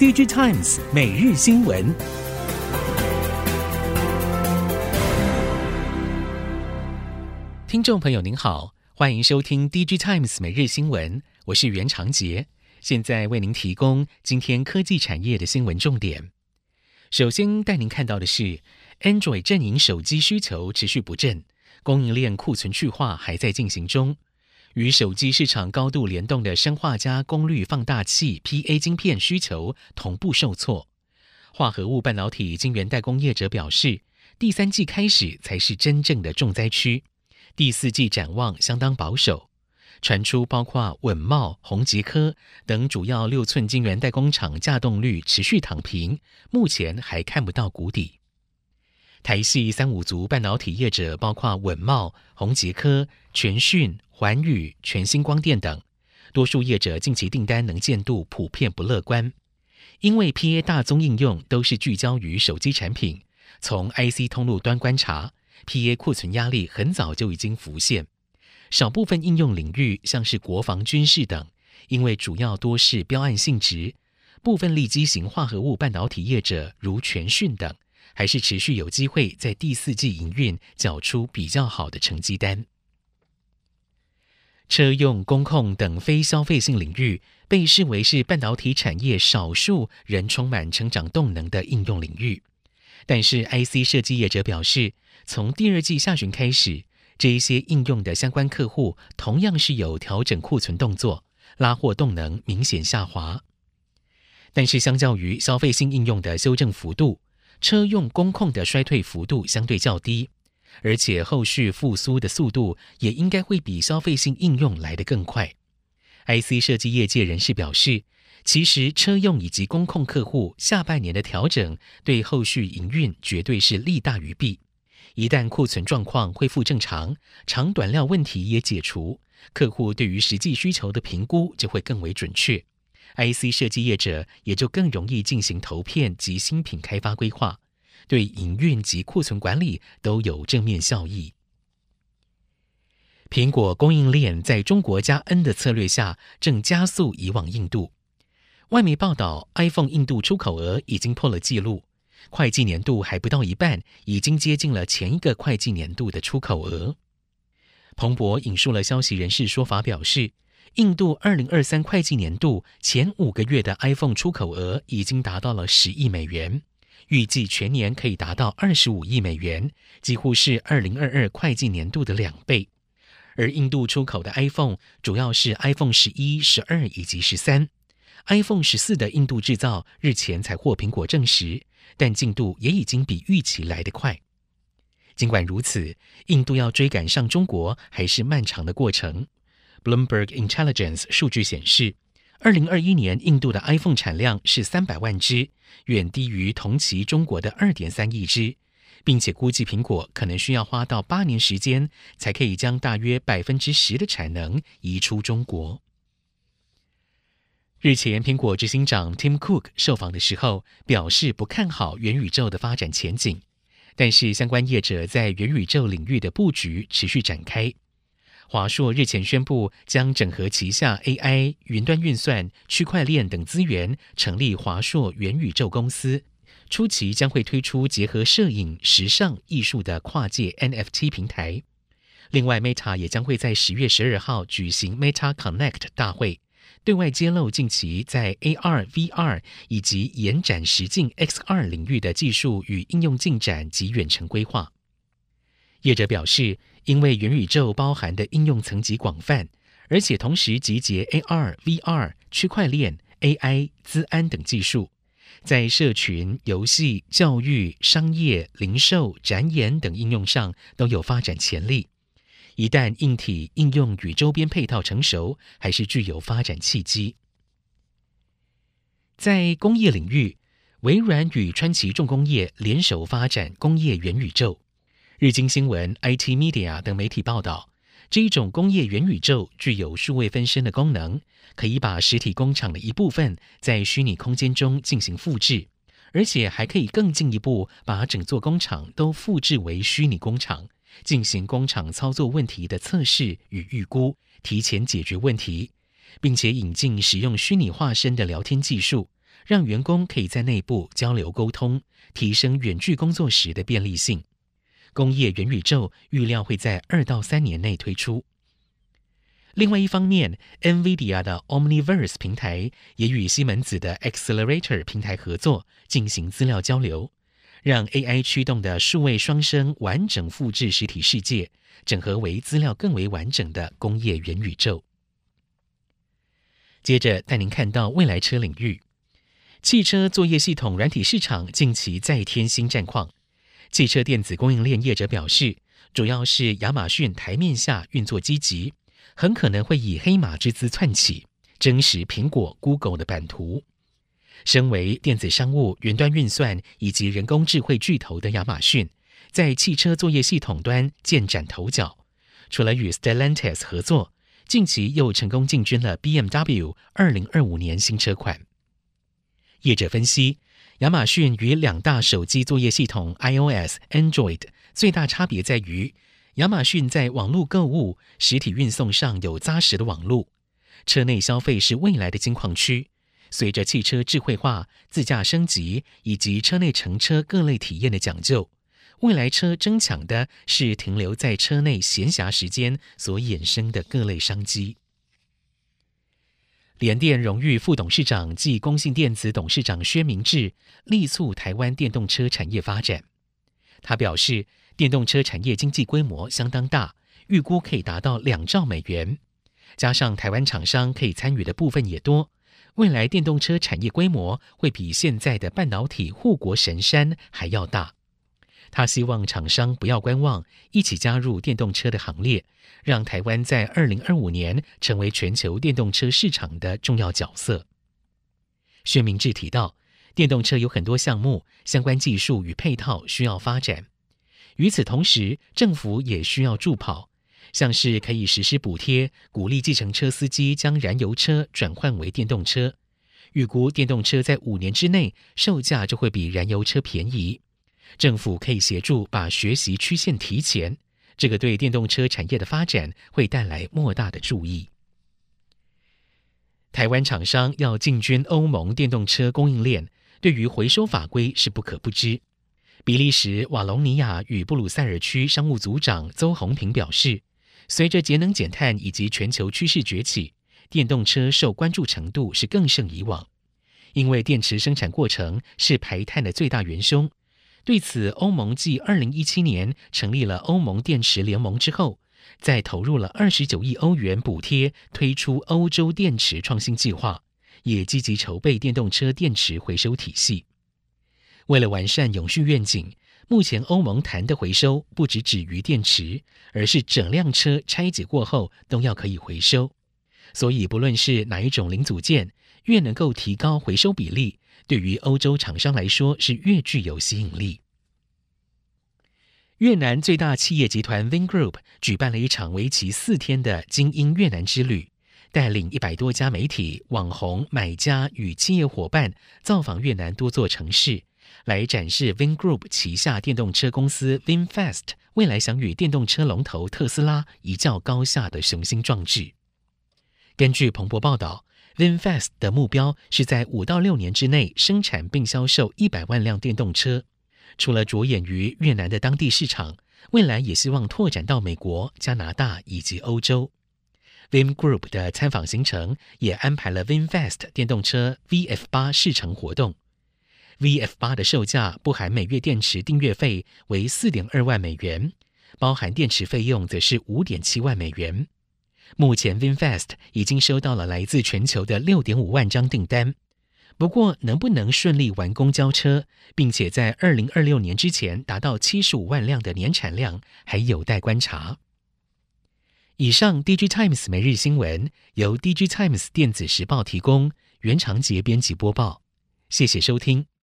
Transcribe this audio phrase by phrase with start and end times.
[0.00, 1.94] DigiTimes 每日新闻，
[7.68, 12.46] 听众朋友您好，欢迎收听 DigiTimes 每日新闻，我是袁长杰，
[12.80, 16.30] 现在为您提供今天科技产业的新闻重点。
[17.10, 18.60] 首先带您看到的是
[19.02, 21.44] ，Android 阵营手机需求持续不振，
[21.82, 24.16] 供应链库存去化还在进行中。
[24.74, 30.86] 与手机市场高度联动的砷化镓功率放大器 （PA） 晶片需求同步受挫。
[31.52, 34.02] 化合物半导体晶圆代工业者表示，
[34.38, 37.02] 第三季开始才是真正的重灾区，
[37.56, 39.50] 第四季展望相当保守。
[40.00, 48.20] 传出包括稳茂、宏捷科等主要六寸晶圆代工厂稼动率持续躺平，目前还看不到谷底。
[49.22, 53.98] 台系三五族半导体业者包括稳茂、宏捷科、全讯。
[54.20, 55.80] 环宇、全新光电等，
[56.34, 59.32] 多数业者近期订单能见度普遍不乐观，
[60.00, 63.22] 因为 PA 大宗应用都是聚焦于手机产品。
[63.62, 65.32] 从 IC 通路端观察
[65.64, 68.06] ，PA 库存压力很早就已经浮现。
[68.68, 71.46] 少部分应用领域，像是国防军事等，
[71.88, 73.94] 因为主要多是标案性质，
[74.42, 77.74] 部分利基型化合物半导体业者如全讯等，
[78.12, 82.66] 还是持续有机会在第四季营运缴出比较好的成绩单。
[84.70, 92.44] 车用、工控等非消费性领域被视为是半导体产业少数仍充满成长动能的应用领域，
[93.04, 94.94] 但是 IC 设计业者表示，
[95.26, 96.84] 从第二季下旬开始，
[97.18, 101.24] 这一些应用的相关客户同样是有调整库存动作，
[101.56, 103.42] 拉货动能明显下滑。
[104.52, 107.20] 但是相较于消费性应用的修正幅度，
[107.60, 110.30] 车用、工控的衰退幅度相对较低。
[110.82, 115.54] 而且后续复苏的速度也应该会比消费性应用来得更快。
[116.26, 118.04] IC 设计业界人士表示，
[118.44, 124.60] 其实车用以及工控客户下半年的调整，对后续营运绝对是利大于弊。
[125.16, 127.16] 一旦库存状况恢复正常，
[127.46, 129.20] 长短料问题也解除，
[129.52, 132.64] 客户对于实际需求的评估就会更为准确
[133.16, 137.58] ，IC 设计业者也就更容易进行投片及新品开发规划。
[138.08, 141.34] 对营运及库存管理都有正面效益。
[143.28, 147.92] 苹果供应链在中国加 N 的策略下，正加速移往印度。
[148.70, 151.84] 外媒报道，iPhone 印度出口额已经破了纪录，
[152.30, 156.96] 会计年度还不到一半，已经接近了前一个会计年度的出口额。
[157.96, 160.32] 彭博引述了消息人士说法表示，
[160.74, 166.62] 印度二零二三会计年度前五个月的 iPhone 出口额已经达到了十亿美元。
[167.10, 172.68] 预计全年可以达到二十五亿美元，几乎是二零二二会计年度的两倍。
[173.36, 177.68] 而印度出口的 iPhone 主要是 iPhone 十一、十二以及十三。
[178.26, 181.60] iPhone 十四的印度制造日前才获苹果证实，
[181.96, 184.20] 但进度也已经比预期来得快。
[185.16, 185.96] 尽管如此，
[186.26, 189.26] 印度要追赶上中国还是漫长的过程。
[189.82, 191.94] Bloomberg Intelligence 数据显示，
[192.42, 195.50] 二零二一年印度的 iPhone 产量是三百万只，
[195.84, 198.56] 远低于同期中国的二点三亿只，
[199.04, 205.82] 并且估计苹果可能需要花到八年时间，才可以将大约百分之十的产能移出中国。
[207.78, 213.42] 日前，苹果执行长 Tim Cook 受访的时候表示不看好元宇宙的发展前景，
[213.94, 217.74] 但是相关业者在元宇宙领域的布局持续展开。
[218.52, 226.24] 华硕日前宣布，将整合旗下 AI、云端运算、区块链等资源，成立华硕元宇宙公司。
[226.68, 231.62] 初期将会推出结合摄影、时尚、艺术的跨界 NFT 平台。
[232.32, 236.40] 另外，Meta 也将会在十月十二号举行 Meta Connect 大会，
[236.82, 244.72] 对外揭露近期在 AR、VR 以及延展实境 XR 领域的技术与应用进展及远程规划。
[245.82, 249.48] 业者表示，因为元宇宙包含的应用层级广泛，
[249.88, 254.90] 而且同时集结 AR、VR、区块链、AI、资安等技术，
[255.44, 261.88] 在社群、游戏、教育、商业、零售、展演等应用上都有发展潜力。
[262.56, 267.16] 一旦硬体应用与周边配套成熟，还是具有发展契机。
[269.16, 270.36] 在工业领域，
[270.80, 274.60] 微软与川崎重工业联手发展工业元宇宙。
[275.20, 277.68] 日经新闻、IT Media 等媒体报道，
[278.08, 281.20] 这一种工业元宇宙具有数位分身的功能，
[281.54, 285.68] 可以把实体工厂的一部分在虚拟空间中进行复制，
[286.14, 290.66] 而且还可以更进一步把整座工厂都复制为虚拟工厂，
[291.04, 295.70] 进行工厂操作问题的测试与预估，提前解决问题，
[296.22, 299.10] 并且引进使用虚拟化身的聊天技术，
[299.44, 301.82] 让员工可以在内部交流沟通，
[302.14, 304.24] 提升远距工作时的便利性。
[304.92, 308.24] 工业元宇宙预料会在二到三年内推出。
[309.54, 317.10] 另外一方面，NVIDIA 的 Omniverse 平台也与西门子的 Accelerator 平台合作，进行资料交流，
[317.62, 321.50] 让 AI 驱动的数位双生完整复制实体世界，
[321.84, 324.84] 整合为资料更为完整的工业元宇宙。
[326.82, 328.80] 接着带您看到未来车领域，
[329.62, 333.10] 汽车作业系统软体市场近期再添新战况。
[333.70, 335.56] 汽车电子供应链业者表示，
[335.94, 338.74] 主要是亚马逊台面下运作积极。
[339.16, 341.26] 很可能会以黑马之姿窜起，
[341.58, 343.62] 争食苹果、Google 的版图。
[344.46, 348.88] 身为电子商务、云端运算以及人工智慧巨头的亚马逊，
[349.30, 351.98] 在汽车作业系统端渐展头角。
[352.48, 354.14] 除了与 Stellantis 合作，
[354.48, 358.40] 近期又成功进军了 BMW 二零二五年新车款。
[359.62, 360.38] 业者分析，
[360.80, 364.40] 亚马逊与两大手机作业系统 iOS、Android
[364.72, 365.94] 最大差别在于。
[366.36, 370.28] 亚马逊在网络购物、实体运送上有扎实的网路，
[370.86, 372.88] 车内消费是未来的金矿区。
[373.30, 378.48] 随着汽车智慧化、自驾升级以及车内乘车各类体验的讲究，
[379.00, 384.78] 未来车争抢的是停留在车内闲暇时间所衍生的各类商机。
[386.80, 390.54] 联电荣誉副董事长暨工信电子董事长薛明志
[390.84, 393.04] 力促台湾电动车产业发展，
[393.82, 394.46] 他表示。
[394.76, 396.94] 电动车产业经济规模相当大，
[397.26, 399.18] 预估可以达到两兆美元，
[399.76, 402.30] 加上台湾厂商可以参与的部分也多，
[402.76, 407.92] 未来电动车产业规模会比现在的半导体护国神山还要大。
[408.70, 412.44] 他希望厂商不要观望，一起加入电动车的行列，
[412.84, 417.66] 让台湾在二零二五年成为全球电动车市场的重要角色。
[418.84, 419.74] 薛明志提到，
[420.14, 423.86] 电动车有很多项目，相关技术与配套需要发展。
[424.56, 427.10] 与此同时，政府也需要助跑，
[427.52, 432.74] 像是可以实施补贴，鼓励计程车司机将燃油车转换为电动车。
[433.32, 437.40] 预估电动车在五年之内售价就会比燃油车便宜。
[437.98, 440.76] 政府可以协助把学习曲线提前，
[441.16, 444.68] 这个对电动车产业的发展会带来莫大的助益。
[446.72, 449.88] 台湾厂商要进军欧盟电动车供应链，
[450.20, 452.20] 对于回收法规是不可不知。
[452.84, 457.20] 比利时瓦隆尼亚与布鲁塞尔区商务组长邹宏平表示，
[457.68, 460.32] 随着节能减碳以及全球趋势崛起，
[460.70, 463.26] 电动车受关注程度是更胜以往。
[463.92, 467.10] 因为电池生产过程是排碳的最大元凶。
[467.70, 472.00] 对此，欧盟继二零一七年成立了欧盟电池联盟之后，
[472.40, 477.22] 再投入了二十九亿欧元补贴，推出欧洲电池创新计划，
[477.62, 480.46] 也积极筹备电动车电池回收体系。
[481.46, 482.92] 为了完善永续愿景，
[483.28, 489.70] 目前欧盟谈的回收不只止于电池，而是整辆车拆解过后都要可以回收。
[490.34, 492.32] 所以，不论是哪一种零组件，
[492.64, 494.39] 越能够提高回收比例，
[494.70, 497.60] 对于欧洲厂商来说是越具有吸引力。
[499.58, 504.92] 越南最大企业集团 Vingroup 举办了一场为期四天的精英越南之旅，
[505.32, 509.12] 带领一百多家媒体、网红、买家与企业伙伴
[509.42, 511.02] 造访越南多座城市。
[511.46, 519.32] 来展示 Vingroup 旗下电动车公司 VinFast 未来想与电动车龙头特斯拉一较高下的雄心壮志。
[520.36, 521.44] 根据彭博报道
[521.76, 527.04] ，VinFast 的目标是在五到六年之内生产并销售一百万辆电动车。
[527.58, 529.76] 除了着眼于越南的当地市场，
[530.12, 533.50] 未来也希望拓展到美国、加拿大以及欧洲。
[534.30, 539.74] Vingroup 的参访行程也安排了 VinFast 电动车 VF 八试乘活动。
[540.60, 545.12] VF 八的售价不含每月电池订阅费为四点二万美元，
[545.58, 548.28] 包含电池费用则是五点七万美元。
[548.96, 553.14] 目前 VinFast 已经收到了来自全球的六点五万张订单，
[553.78, 556.04] 不过能不能顺利完工交车，
[556.34, 561.58] 并且在二零二六年之前达到七十五万辆的年产量，还有待观察。
[562.96, 569.02] 以上，DG Times 每日新闻由 DG Times 电子时报提供，袁长杰编辑播报，
[569.48, 570.30] 谢谢收听。